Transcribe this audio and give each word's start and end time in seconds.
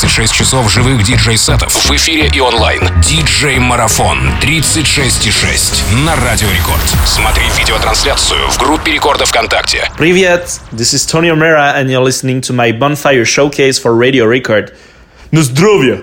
36 0.00 0.34
часов 0.34 0.70
живых 0.70 1.02
диджей-сетов 1.04 1.72
в 1.72 1.90
эфире 1.92 2.30
и 2.30 2.38
онлайн. 2.38 2.82
Диджей-марафон 3.00 4.18
36,6 4.42 6.04
на 6.04 6.14
Радио 6.16 6.48
Рекорд. 6.50 6.82
Смотри 7.06 7.44
видеотрансляцию 7.58 8.50
в 8.50 8.58
группе 8.58 8.92
Рекорда 8.92 9.24
ВКонтакте. 9.24 9.88
Привет, 9.96 10.60
this 10.70 10.92
is 10.92 11.10
Tony 11.10 11.30
O'Mara 11.30 11.76
and 11.76 11.86
you're 11.86 12.04
listening 12.04 12.42
to 12.42 12.52
my 12.52 12.78
Bonfire 12.78 13.24
Showcase 13.24 13.82
for 13.82 13.96
Radio 13.98 14.26
Record. 14.26 14.74
На 15.30 15.42
здоровье! 15.42 16.02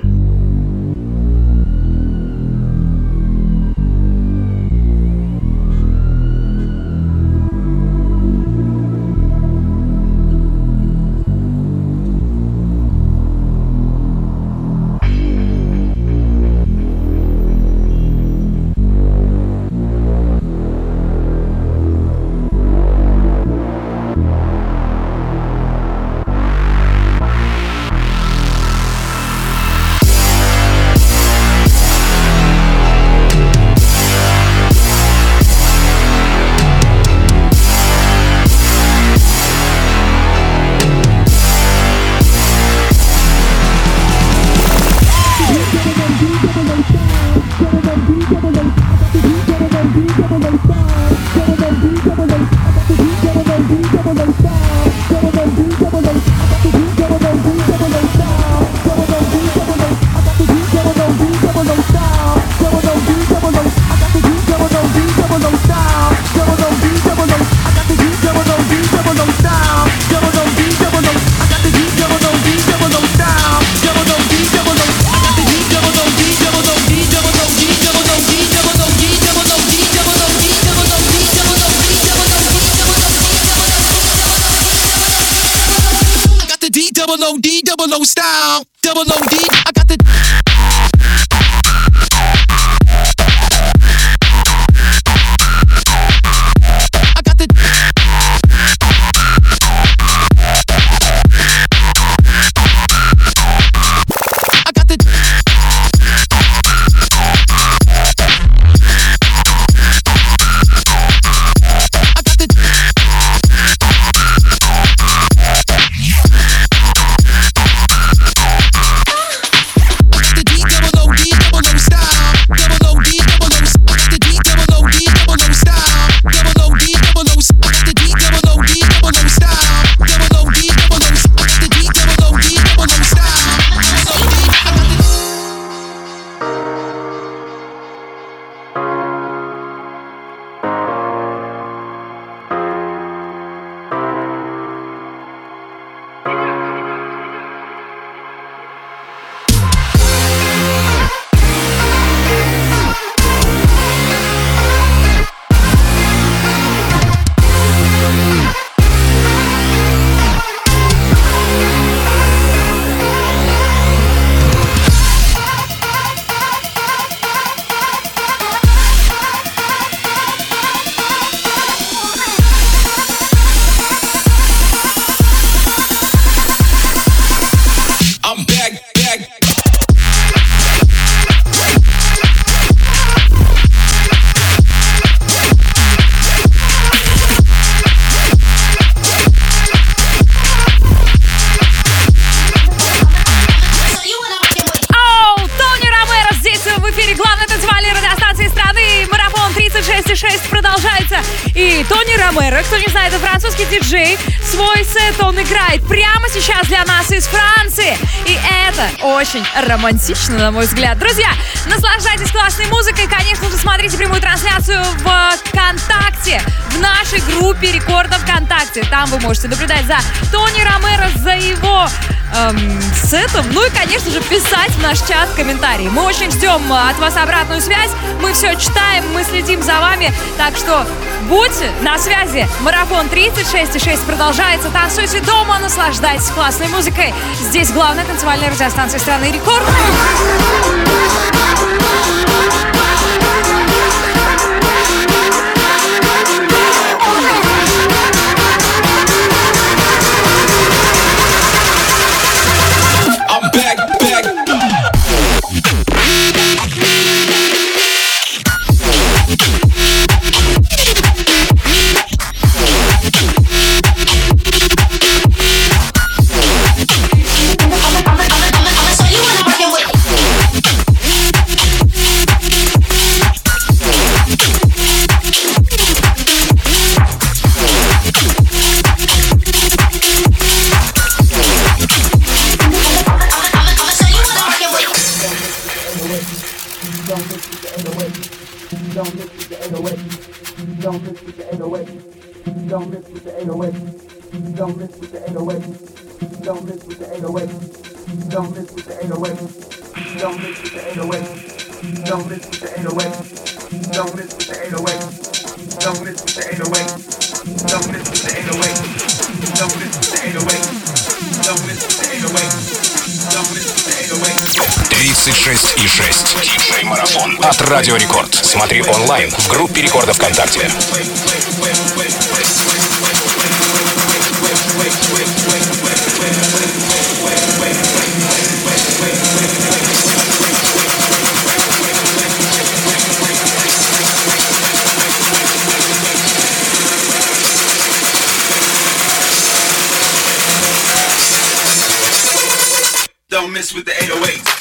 Очень 209.24 209.46
романтично, 209.68 210.38
на 210.38 210.52
мой 210.52 210.66
взгляд. 210.66 211.00
Друзья, 211.00 211.30
наслаждайтесь 211.66 212.32
классной 212.32 212.68
музыкой. 212.68 213.08
Конечно 213.08 213.50
же, 213.50 213.58
смотрите 213.58 213.98
прямую 213.98 214.22
трансляцию 214.22 214.84
в 214.84 215.38
ВКонтакте, 215.46 216.42
в 216.70 216.80
нашей 216.80 217.20
группе 217.22 217.72
Рекорда 217.72 218.16
ВКонтакте. 218.20 218.84
Там 218.90 219.10
вы 219.10 219.20
можете 219.20 219.48
наблюдать 219.48 219.86
за 219.86 219.98
Тони 220.32 220.62
Ромеро, 220.62 221.10
за 221.18 221.36
его 221.36 221.88
эм, 222.36 222.82
сетом. 222.94 223.46
Ну 223.52 223.66
и, 223.66 223.70
конечно 223.70 224.12
же, 224.12 224.22
писать 224.22 224.72
в 224.72 224.82
наш 224.82 225.00
чат 225.00 225.30
комментарии. 225.36 225.88
Мы 225.88 226.04
очень 226.04 226.32
ждем 226.32 226.72
от 226.72 226.98
вас 227.00 227.16
обратную 227.16 227.62
связь. 227.62 227.92
Мы 228.22 228.34
все 228.34 228.56
читаем, 228.56 229.04
мы 229.14 229.24
следим 229.24 229.64
за 229.64 229.80
вами. 229.80 230.14
Так 230.38 230.58
что 230.58 230.86
будьте 231.30 231.72
на 231.82 231.98
связи. 231.98 232.48
Марафон 232.62 233.08
36,6 233.08 234.06
продолжается. 234.06 234.70
Танцуйте 234.70 235.22
дома, 235.22 235.60
наслаждайтесь 235.60 236.30
классной 236.30 236.68
музыкой. 236.68 236.83
Здесь 237.40 237.72
главная 237.72 238.04
танцевальная 238.04 238.50
радиостанция 238.50 239.00
страны 239.00 239.32
Рекорд. 239.32 239.64
Смотри 318.64 318.82
онлайн 318.82 319.30
в 319.30 319.48
группе 319.50 319.82
Рекорда 319.82 320.14
ВКонтакте. 320.14 320.62
Don't 343.30 343.52
miss 343.52 343.74
with 343.74 343.84
the 343.84 343.92
808. 343.92 344.24
808. 344.40 344.53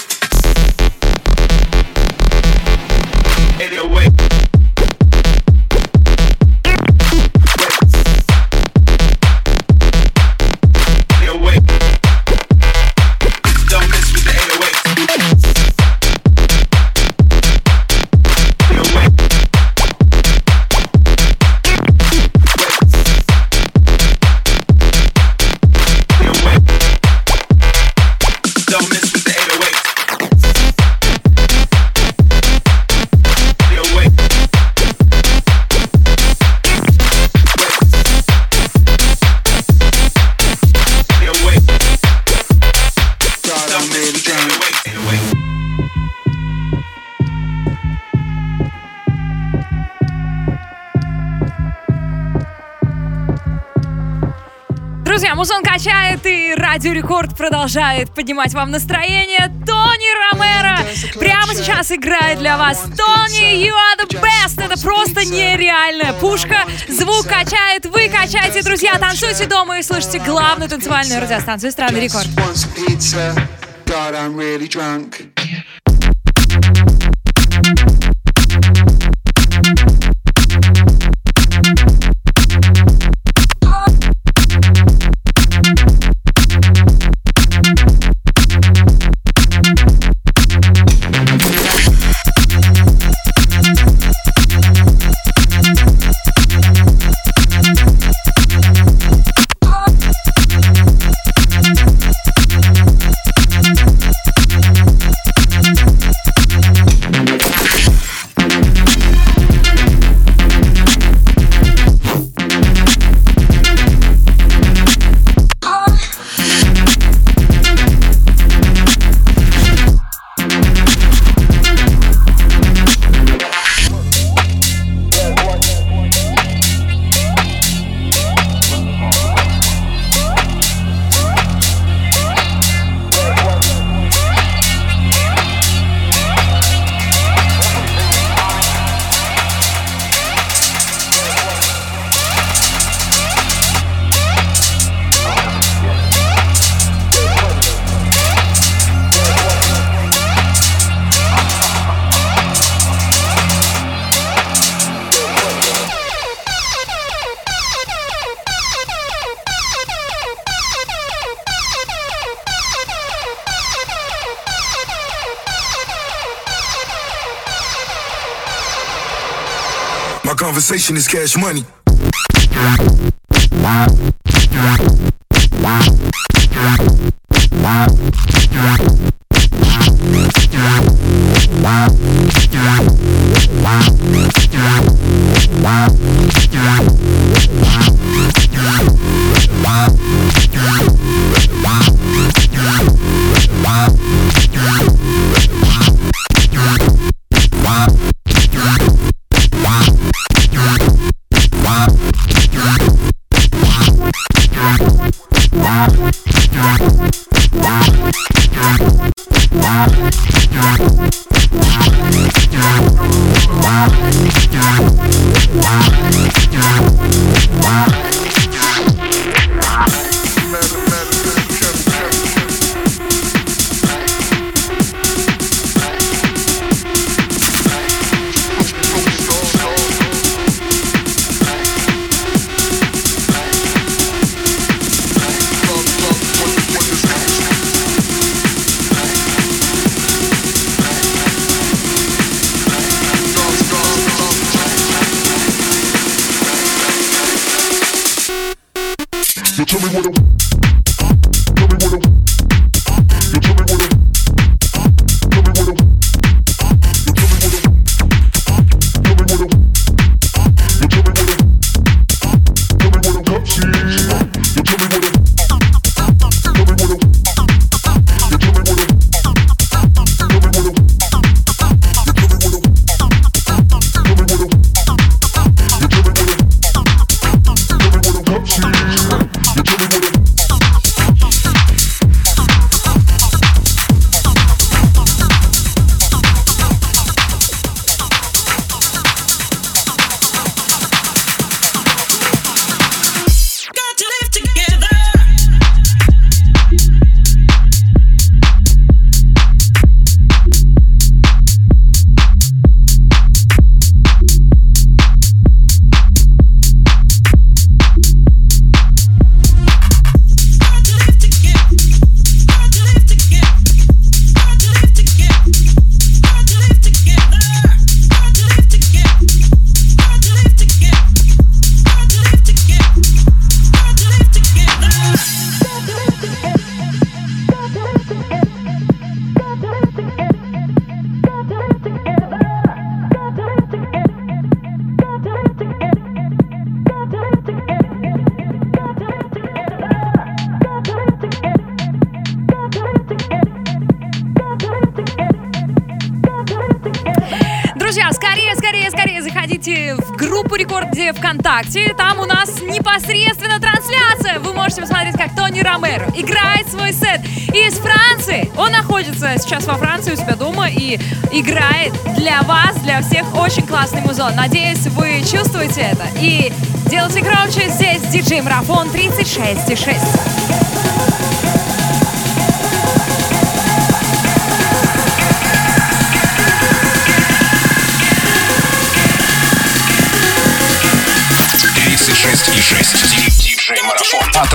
Продолжает 57.42 58.14
поднимать 58.14 58.54
вам 58.54 58.70
настроение. 58.70 59.50
Тони 59.66 60.30
Ромеро 60.30 60.78
прямо 61.18 61.52
сейчас 61.56 61.90
играет 61.90 62.38
для 62.38 62.56
вас. 62.56 62.78
Тони, 62.96 63.66
you 63.66 63.72
are 63.72 63.98
the 63.98 64.22
best. 64.22 64.64
Это 64.64 64.80
просто 64.80 65.24
нереальная 65.24 66.12
пушка. 66.12 66.58
Звук 66.88 67.26
качает, 67.26 67.86
вы 67.86 68.08
качаете, 68.08 68.62
друзья. 68.62 68.96
Танцуйте 68.96 69.46
дома 69.46 69.80
и 69.80 69.82
слышите 69.82 70.20
главную 70.20 70.70
танцевальную 70.70 71.20
радиостанцию 71.20 71.72
страны 71.72 71.98
Рекорд. 71.98 72.28
God, 73.86 74.14
I'm 74.14 74.36
really 74.36 74.68
drunk. 74.68 75.21
Conversation 170.62 170.96
is 170.96 171.08
cash 171.08 171.36
money. 171.36 171.81
Непосредственно 352.92 353.58
трансляция. 353.58 354.38
Вы 354.40 354.52
можете 354.52 354.82
посмотреть, 354.82 355.16
как 355.16 355.34
Тони 355.34 355.60
Ромеро 355.60 356.08
играет 356.14 356.68
свой 356.68 356.92
сет 356.92 357.20
из 357.54 357.78
Франции. 357.78 358.50
Он 358.56 358.70
находится 358.70 359.34
сейчас 359.38 359.64
во 359.64 359.74
Франции 359.74 360.12
у 360.12 360.16
себя 360.16 360.34
дома 360.34 360.68
и 360.68 360.98
играет 361.32 361.92
для 362.16 362.42
вас, 362.42 362.76
для 362.82 363.00
всех 363.02 363.34
очень 363.34 363.66
классный 363.66 364.02
музон. 364.02 364.34
Надеюсь, 364.36 364.86
вы 364.88 365.20
чувствуете 365.20 365.92
это. 365.92 366.06
И 366.20 366.52
делайте 366.90 367.20
громче. 367.20 367.70
Здесь 367.70 368.02
диджей 368.02 368.42
Марафон 368.42 368.88
36,6. 368.88 371.61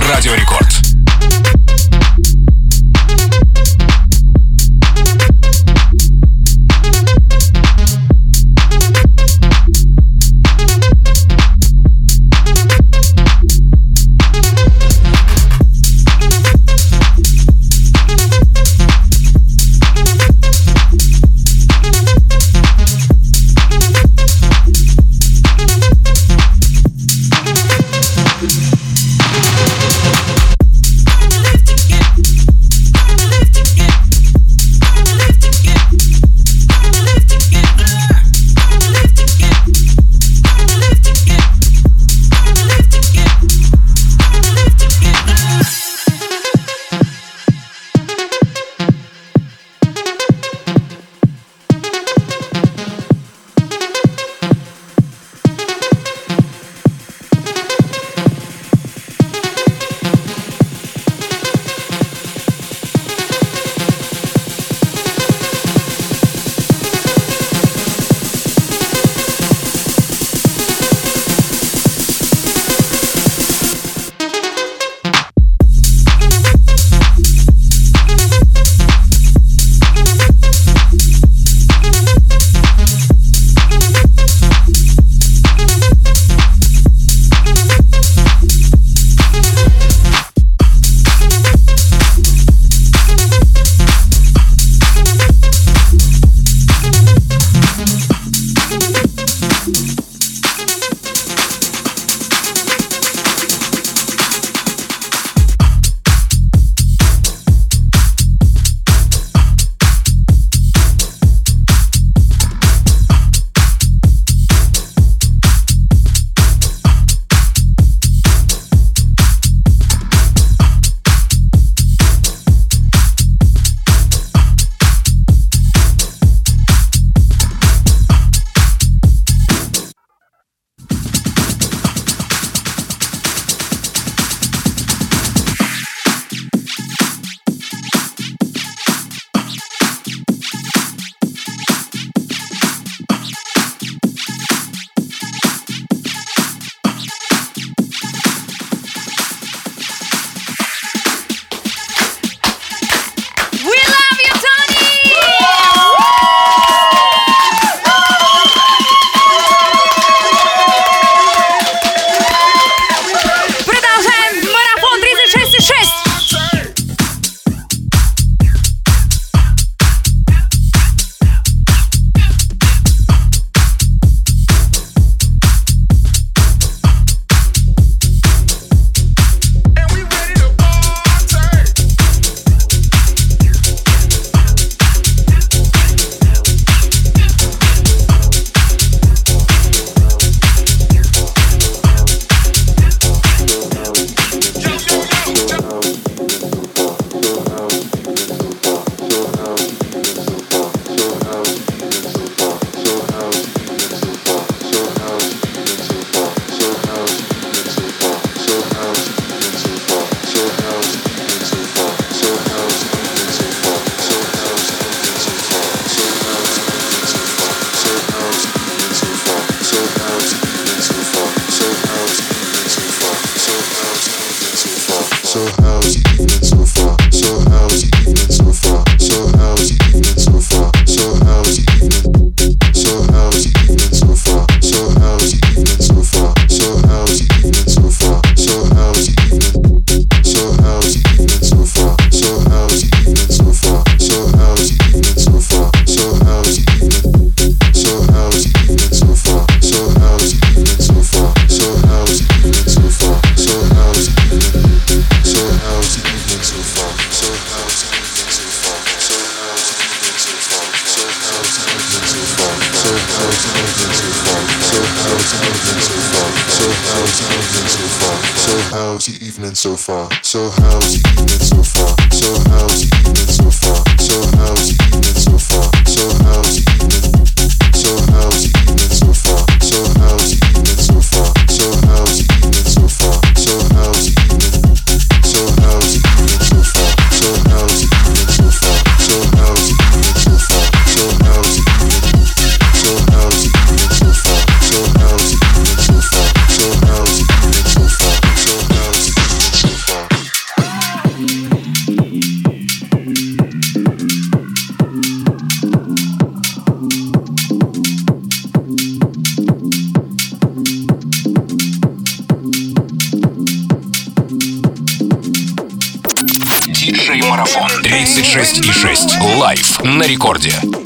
Радио 0.08 0.34
Рекорд. 0.34 0.67
so 269.58 269.74
far? 269.74 270.08
So 270.22 270.50
how's 270.50 270.94
the 270.94 271.08
evening 271.18 271.42
so 271.42 271.62
far? 271.64 271.96
So 272.12 272.38
how's 272.48 272.80
the 272.80 272.94
evening 273.00 273.26
so 273.26 273.50
far? 273.50 273.82
So 273.98 274.22
how's 274.38 274.68
the 274.68 274.87
на 319.98 320.06
рекорде. 320.06 320.77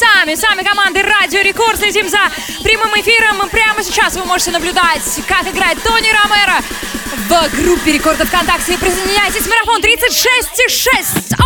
сами, 0.00 0.34
сами 0.34 0.62
команды 0.62 1.02
Радио 1.02 1.42
Рекорд. 1.42 1.78
Следим 1.78 2.08
за 2.08 2.20
прямым 2.64 2.90
эфиром. 3.00 3.48
Прямо 3.50 3.82
сейчас 3.82 4.16
вы 4.16 4.24
можете 4.24 4.50
наблюдать, 4.50 5.02
как 5.28 5.46
играет 5.46 5.82
Тони 5.82 6.10
Ромеро 6.10 6.62
в 7.28 7.62
группе 7.62 7.92
Рекорда 7.92 8.24
ВКонтакте. 8.24 8.78
Присоединяйтесь. 8.78 9.46
Марафон 9.46 9.82
36,6. 9.82 11.39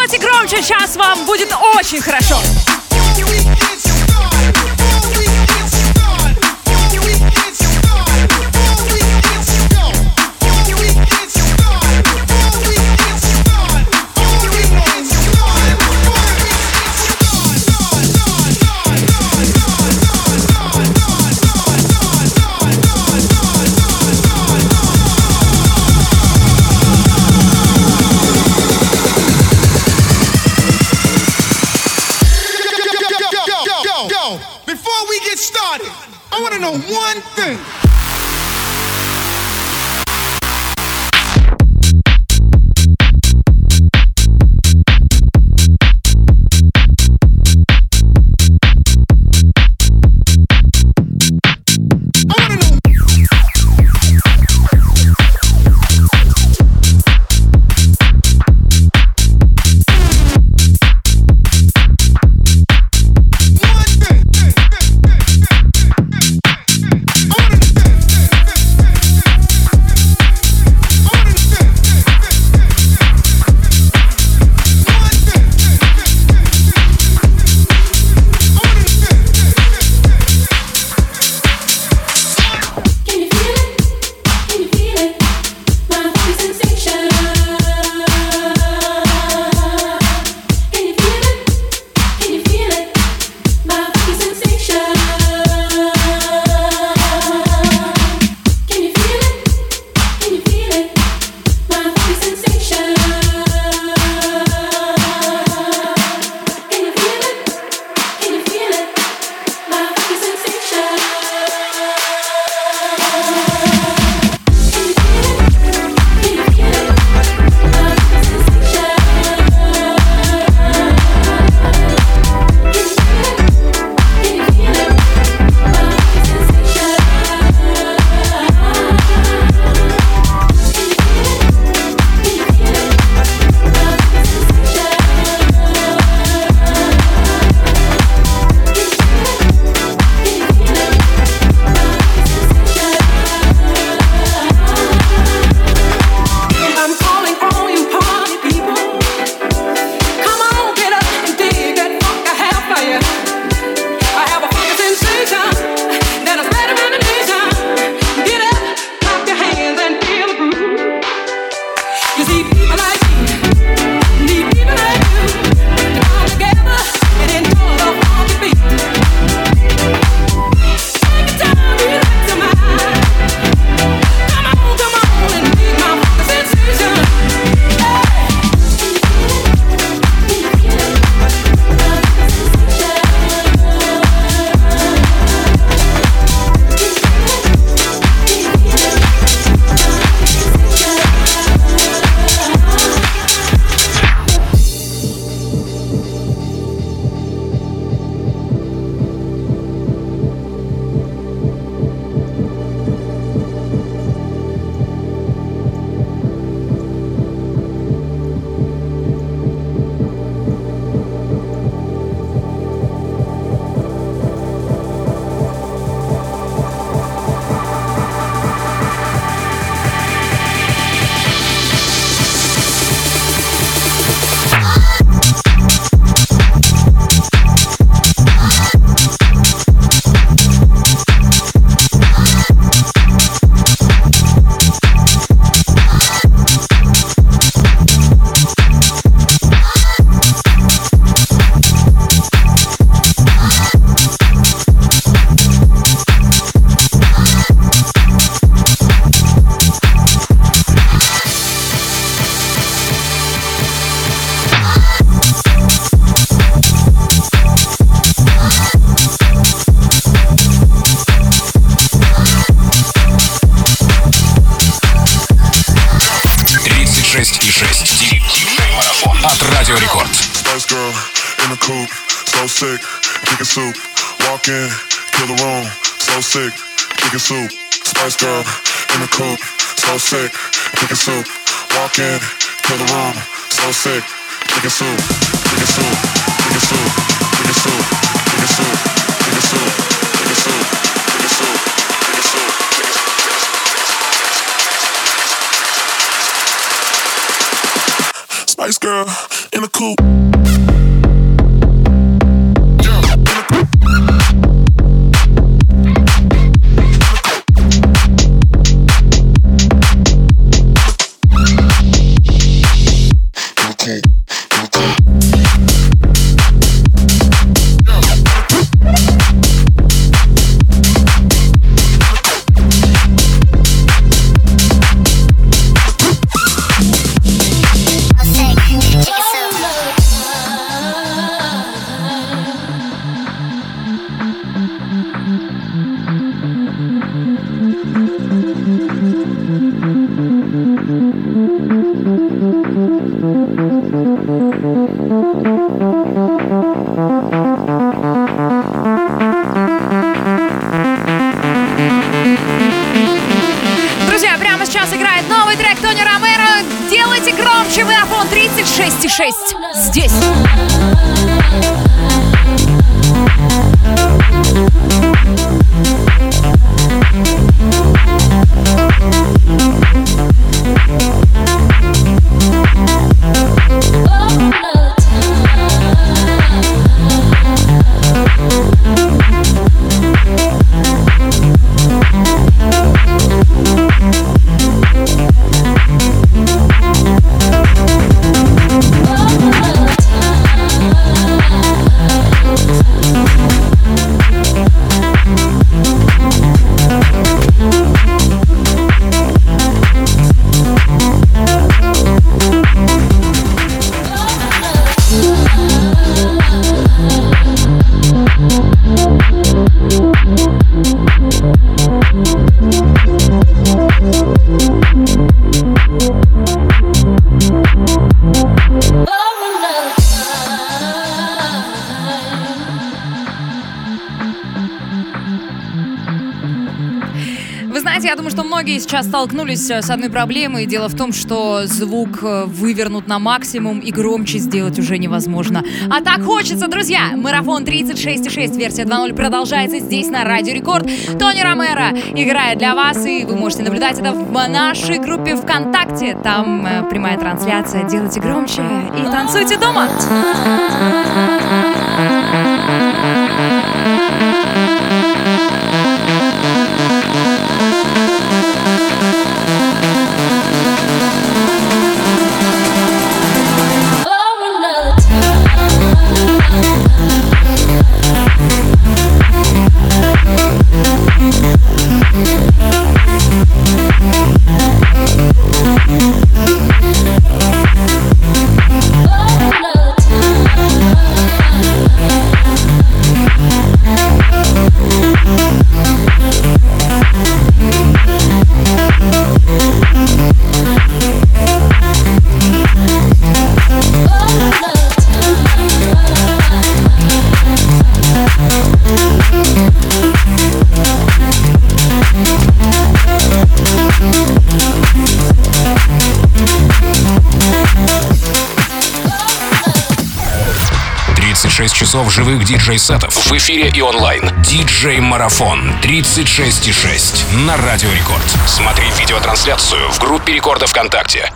Делайте 0.00 0.18
громче, 0.26 0.62
сейчас 0.62 0.96
вам 0.96 1.26
будет 1.26 1.52
очень. 1.76 2.00
Хорошо. 2.00 2.38
Sick, 280.10 280.34
chicken 280.74 280.96
soup. 280.96 281.24
Walk 281.78 281.96
in, 282.00 282.18
kill 282.66 282.78
the 282.78 282.86
room, 282.90 283.14
so 283.54 283.70
sick, 283.70 284.02
chicken 284.50 284.70
soup, 284.70 284.98
chicken 285.46 285.70
soup, 285.70 285.86
chicken 286.42 286.60
soup, 286.66 286.90
chicken 287.38 287.54
soup, 287.54 287.84
chicken 288.26 288.48
soup, 288.50 288.74
chicken 289.22 289.42
soup, 289.46 289.70
chicken 290.18 290.34
soup, 290.34 290.66
chicken 290.90 291.30
soup, 291.30 291.62
chicken 291.94 292.26
soup, 292.26 292.50
Spice 298.48 298.78
girl 298.78 299.06
in 299.52 299.62
the 299.62 299.68
coop. 299.68 300.39
Столкнулись 429.10 429.68
э, 429.70 429.82
с 429.82 429.90
одной 429.90 430.08
проблемой. 430.08 430.66
Дело 430.66 430.88
в 430.88 430.96
том, 430.96 431.12
что 431.12 431.66
звук 431.66 432.22
э, 432.22 432.44
вывернут 432.44 433.08
на 433.08 433.18
максимум 433.18 433.80
и 433.80 433.90
громче 433.90 434.38
сделать 434.38 434.78
уже 434.78 434.98
невозможно. 434.98 435.64
А 435.90 436.00
так 436.00 436.22
хочется, 436.22 436.68
друзья! 436.68 437.16
Марафон 437.16 437.64
36.6, 437.64 438.56
версия 438.56 438.84
2.0 438.84 439.14
продолжается 439.14 439.80
здесь 439.80 440.08
на 440.08 440.22
Радио 440.22 440.54
Рекорд. 440.54 440.84
Тони 441.18 441.42
Ромеро 441.42 441.90
играет 442.14 442.58
для 442.58 442.76
вас, 442.76 443.04
и 443.04 443.24
вы 443.24 443.34
можете 443.34 443.64
наблюдать 443.64 443.98
это 443.98 444.12
в 444.12 444.32
нашей 444.48 445.00
группе 445.00 445.34
ВКонтакте. 445.34 446.16
Там 446.22 446.64
э, 446.64 446.88
прямая 446.88 447.18
трансляция. 447.18 447.88
Делайте 447.88 448.20
громче 448.20 448.62
и 448.96 449.02
танцуйте 449.10 449.58
дома. 449.58 449.88
часов 454.80 455.00
живых 455.00 455.09
диджей-сетов 512.50 513.14
в 513.14 513.32
эфире 513.36 513.70
и 513.72 513.80
онлайн. 513.80 514.28
Диджей-марафон 514.42 515.72
36,6 515.82 517.36
на 517.46 517.56
Радио 517.56 517.92
Рекорд. 517.92 518.26
Смотри 518.48 518.86
видеотрансляцию 518.98 519.88
в 519.88 520.00
группе 520.00 520.32
Рекорда 520.32 520.66
ВКонтакте. 520.66 521.32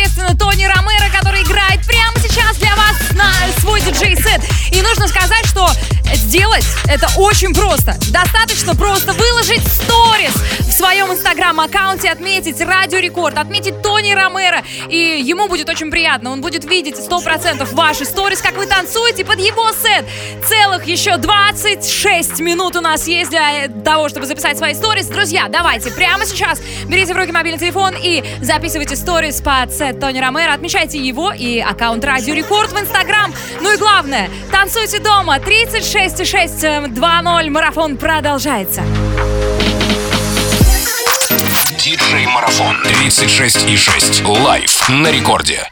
Непосредственно 0.00 0.36
Тони 0.36 0.64
Ромеро, 0.64 1.10
который 1.14 1.42
играет 1.42 1.84
прямо 1.86 2.18
сейчас 2.18 2.56
для 2.56 2.74
вас 2.74 2.96
на 3.12 3.30
свой 3.60 3.80
диджей-сет. 3.82 4.40
И 4.72 4.80
нужно 4.80 5.08
сказать, 5.08 5.44
что 5.46 5.59
сделать 6.30 6.64
это 6.88 7.08
очень 7.16 7.52
просто. 7.52 7.96
Достаточно 8.12 8.76
просто 8.76 9.12
выложить 9.14 9.66
сторис 9.66 10.32
в 10.60 10.70
своем 10.70 11.12
инстаграм-аккаунте, 11.12 12.08
отметить 12.08 12.60
Радио 12.60 13.00
Рекорд, 13.00 13.36
отметить 13.36 13.82
Тони 13.82 14.12
Ромеро. 14.12 14.62
И 14.88 14.96
ему 14.96 15.48
будет 15.48 15.68
очень 15.68 15.90
приятно. 15.90 16.30
Он 16.30 16.40
будет 16.40 16.64
видеть 16.64 16.94
100% 16.94 17.74
ваши 17.74 18.04
сторис, 18.04 18.40
как 18.40 18.56
вы 18.56 18.66
танцуете 18.66 19.24
под 19.24 19.40
его 19.40 19.72
сет. 19.72 20.04
Целых 20.46 20.86
еще 20.86 21.16
26 21.16 22.38
минут 22.38 22.76
у 22.76 22.80
нас 22.80 23.08
есть 23.08 23.30
для 23.30 23.66
того, 23.84 24.08
чтобы 24.08 24.26
записать 24.26 24.56
свои 24.56 24.74
сторис. 24.74 25.06
Друзья, 25.06 25.48
давайте 25.48 25.90
прямо 25.90 26.24
сейчас 26.26 26.60
берите 26.86 27.12
в 27.12 27.16
руки 27.16 27.32
мобильный 27.32 27.58
телефон 27.58 27.94
и 28.00 28.22
записывайте 28.40 28.94
сторис 28.94 29.40
под 29.40 29.72
сет 29.72 29.98
Тони 29.98 30.20
Ромеро. 30.20 30.52
Отмечайте 30.52 30.98
его 30.98 31.32
и 31.32 31.58
аккаунт 31.58 32.04
Радио 32.04 32.34
Рекорд 32.34 32.70
в 32.70 32.80
Инстаграм. 32.80 33.34
Ну 33.60 33.74
и 33.74 33.76
главное, 33.76 34.30
танцуйте 34.52 35.00
дома. 35.00 35.40
36,6 36.20 36.85
2.0. 36.85 37.50
Марафон 37.50 37.96
продолжается. 37.96 38.82
Диджей 41.82 42.26
Марафон 42.26 42.76
36,6. 42.84 44.26
Live 44.26 44.88
на 44.90 45.10
Рекорде. 45.10 45.66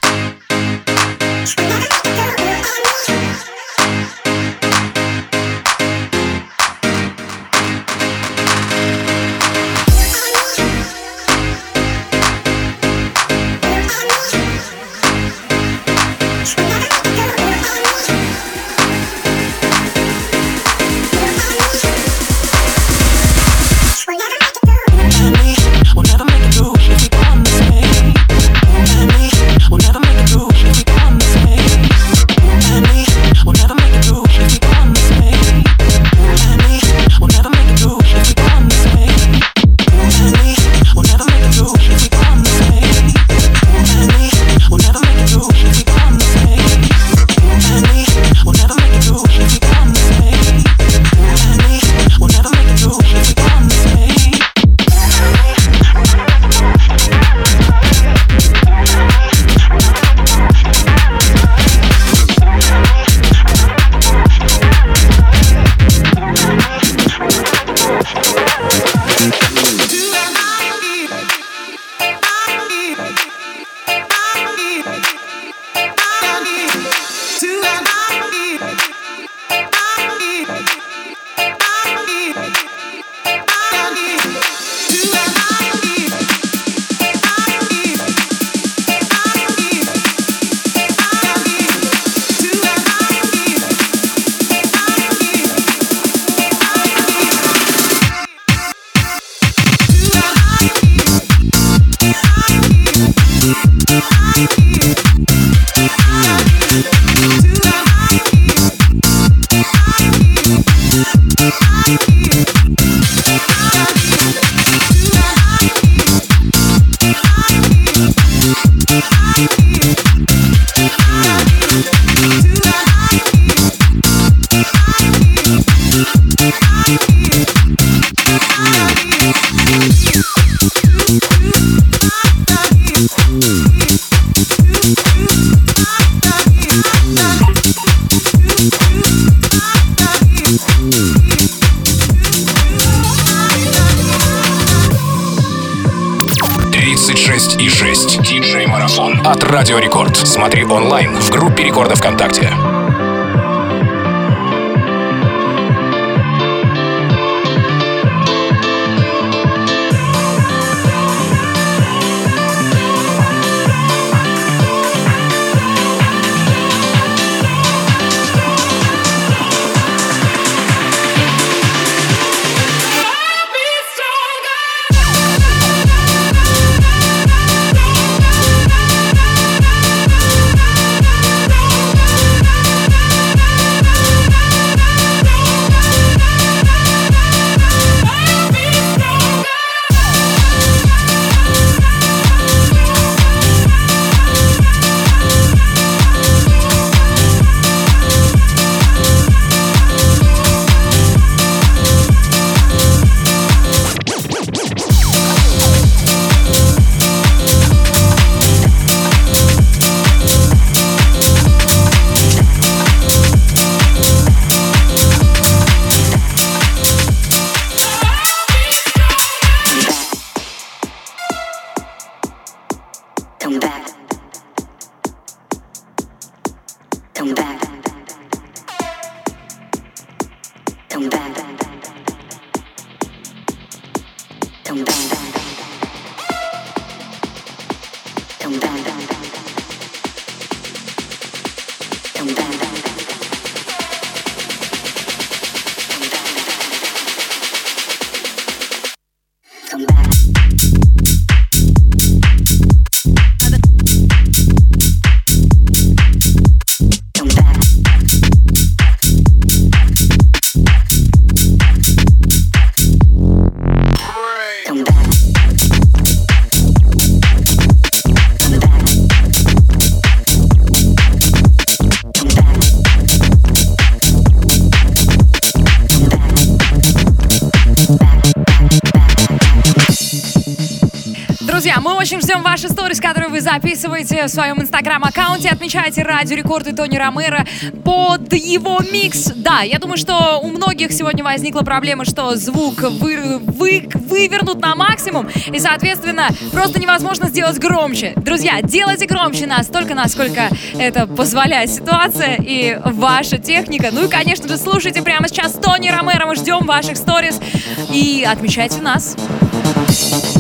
Записываете 283.53 284.27
в 284.27 284.29
своем 284.29 284.61
инстаграм-аккаунте. 284.61 285.49
Отмечайте 285.49 286.03
Радио 286.03 286.37
Рекорд 286.37 286.77
Тони 286.77 286.99
Ромеро 286.99 287.47
под 287.83 288.35
его 288.35 288.79
микс. 288.93 289.33
Да, 289.37 289.63
я 289.63 289.79
думаю, 289.79 289.97
что 289.97 290.39
у 290.43 290.49
многих 290.49 290.93
сегодня 290.93 291.25
возникла 291.25 291.63
проблема, 291.63 292.05
что 292.05 292.37
звук 292.37 292.83
вы, 292.83 293.39
вы, 293.39 293.89
вывернут 293.95 294.61
на 294.61 294.75
максимум, 294.75 295.29
и, 295.47 295.59
соответственно, 295.59 296.29
просто 296.53 296.79
невозможно 296.79 297.29
сделать 297.29 297.59
громче. 297.59 298.13
Друзья, 298.17 298.61
делайте 298.61 299.07
громче 299.07 299.47
настолько, 299.47 299.95
насколько 299.95 300.51
это 300.79 301.07
позволяет 301.07 301.71
ситуация 301.71 302.37
и 302.37 302.79
ваша 302.85 303.39
техника. 303.39 303.89
Ну 303.93 304.05
и, 304.05 304.09
конечно 304.09 304.47
же, 304.47 304.59
слушайте 304.59 305.01
прямо 305.01 305.27
сейчас 305.27 305.53
Тони 305.53 305.89
Ромеро. 305.89 306.27
Мы 306.27 306.37
ждем 306.37 306.67
ваших 306.67 306.99
сторис 306.99 307.41
и 307.91 308.27
отмечайте 308.31 308.83
нас. 308.83 309.17
Тридцать 309.89 310.38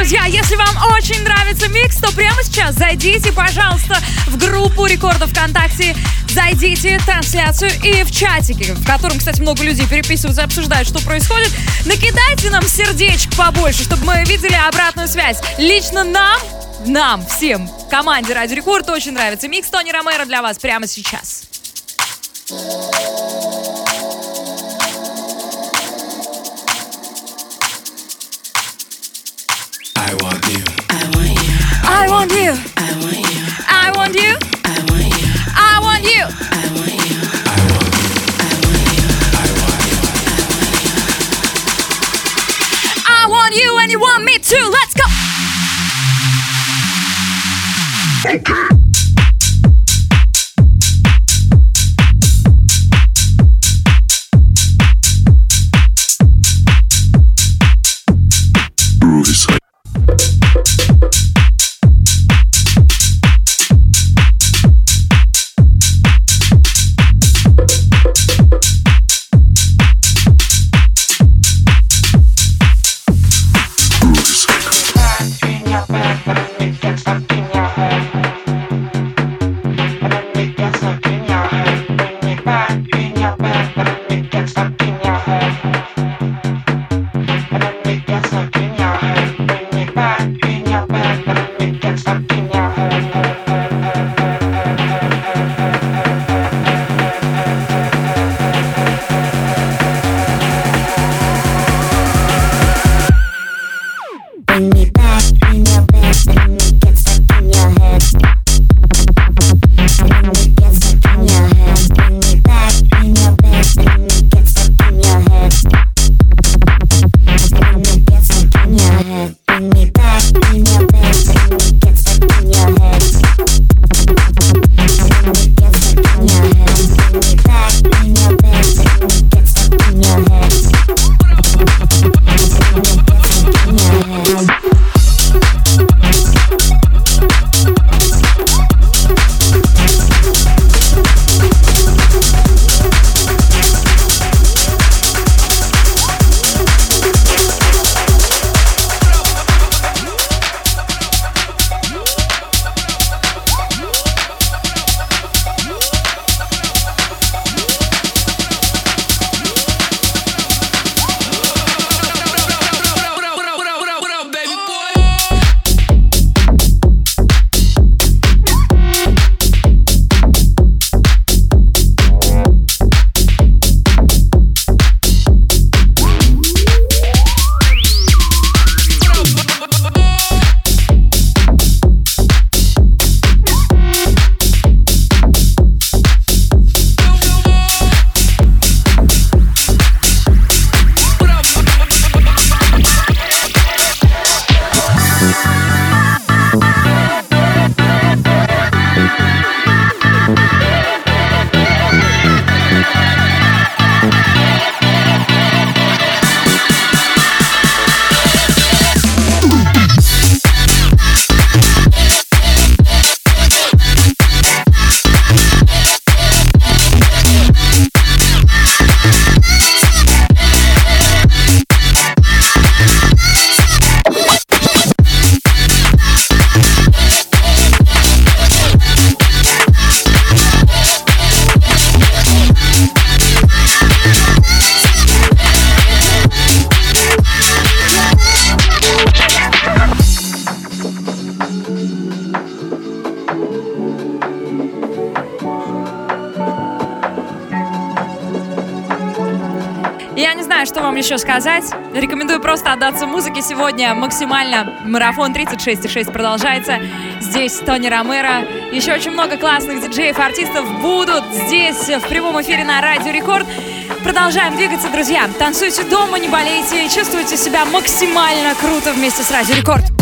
друзья, 0.00 0.24
если 0.24 0.56
вам 0.56 0.94
очень 0.94 1.22
нравится 1.24 1.68
микс, 1.68 1.98
то 1.98 2.10
прямо 2.12 2.42
сейчас 2.42 2.74
зайдите, 2.74 3.32
пожалуйста, 3.32 3.98
в 4.28 4.38
группу 4.38 4.86
рекордов 4.86 5.28
ВКонтакте, 5.30 5.94
зайдите 6.26 6.98
в 6.98 7.04
трансляцию 7.04 7.70
и 7.84 8.02
в 8.02 8.10
чатике, 8.10 8.72
в 8.72 8.86
котором, 8.86 9.18
кстати, 9.18 9.42
много 9.42 9.62
людей 9.62 9.86
переписываются, 9.86 10.42
обсуждают, 10.42 10.88
что 10.88 11.00
происходит. 11.00 11.52
Накидайте 11.84 12.48
нам 12.48 12.62
сердечек 12.62 13.36
побольше, 13.36 13.84
чтобы 13.84 14.06
мы 14.06 14.24
видели 14.24 14.54
обратную 14.54 15.06
связь. 15.06 15.38
Лично 15.58 16.02
нам, 16.02 16.40
нам, 16.86 17.26
всем, 17.26 17.68
команде 17.90 18.32
Радио 18.32 18.56
Рекорд 18.56 18.88
очень 18.88 19.12
нравится. 19.12 19.48
Микс 19.48 19.68
Тони 19.68 19.92
Ромеро 19.92 20.24
для 20.24 20.40
вас 20.40 20.58
прямо 20.58 20.86
сейчас. 20.86 21.42
Thank 22.48 23.20
you 23.20 23.29
Okay. 48.30 48.69
еще 251.10 251.18
сказать? 251.18 251.64
Рекомендую 251.92 252.40
просто 252.40 252.72
отдаться 252.72 253.04
музыке 253.04 253.42
сегодня 253.42 253.96
максимально. 253.96 254.78
Марафон 254.84 255.32
36,6 255.32 256.12
продолжается. 256.12 256.78
Здесь 257.18 257.58
Тони 257.58 257.88
Ромеро. 257.88 258.44
Еще 258.70 258.92
очень 258.92 259.10
много 259.10 259.36
классных 259.36 259.82
диджеев, 259.82 260.16
артистов 260.20 260.70
будут 260.80 261.24
здесь 261.32 261.88
в 261.88 262.08
прямом 262.08 262.40
эфире 262.42 262.62
на 262.64 262.80
Радио 262.80 263.10
Рекорд. 263.10 263.44
Продолжаем 264.04 264.54
двигаться, 264.54 264.88
друзья. 264.88 265.28
Танцуйте 265.36 265.82
дома, 265.82 266.16
не 266.20 266.28
болейте, 266.28 266.88
чувствуйте 266.88 267.36
себя 267.36 267.64
максимально 267.64 268.54
круто 268.54 268.92
вместе 268.92 269.24
с 269.24 269.32
Радио 269.32 269.56
Рекорд. 269.56 269.99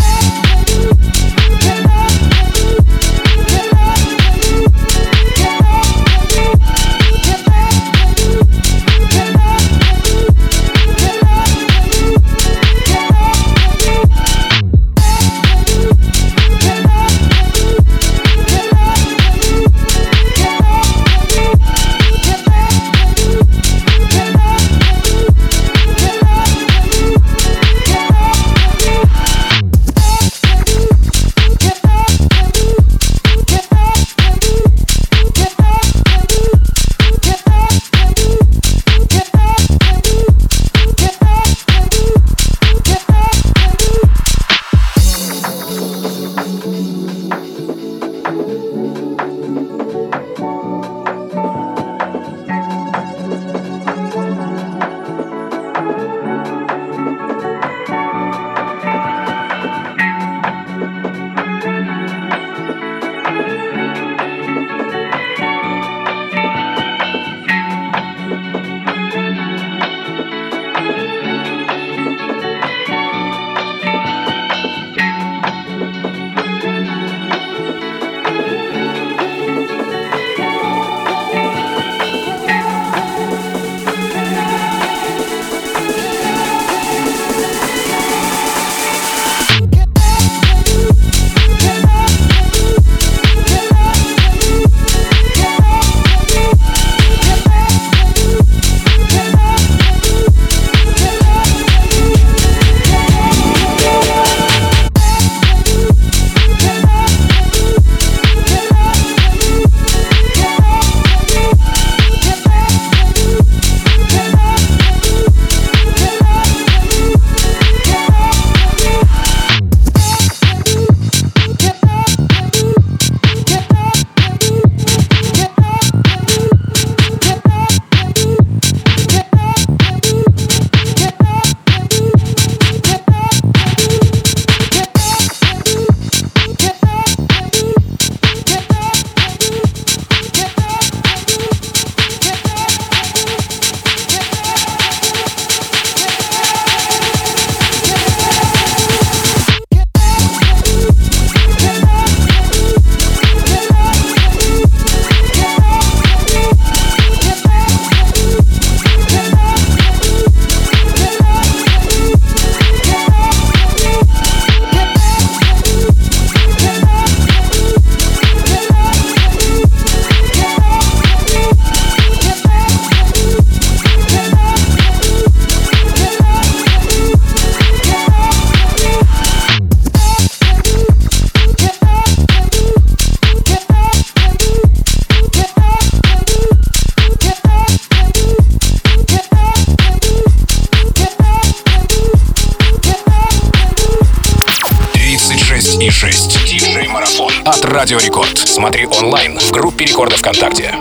Радио 197.79 197.99
Рекорд. 197.99 198.37
Смотри 198.37 198.87
онлайн 198.87 199.39
в 199.39 199.53
группе 199.53 199.85
Рекорда 199.85 200.16
ВКонтакте. 200.16 200.74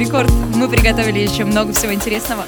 рекорд. 0.00 0.30
Мы 0.54 0.66
приготовили 0.68 1.18
еще 1.18 1.44
много 1.44 1.72
всего 1.72 1.92
интересного. 1.92 2.44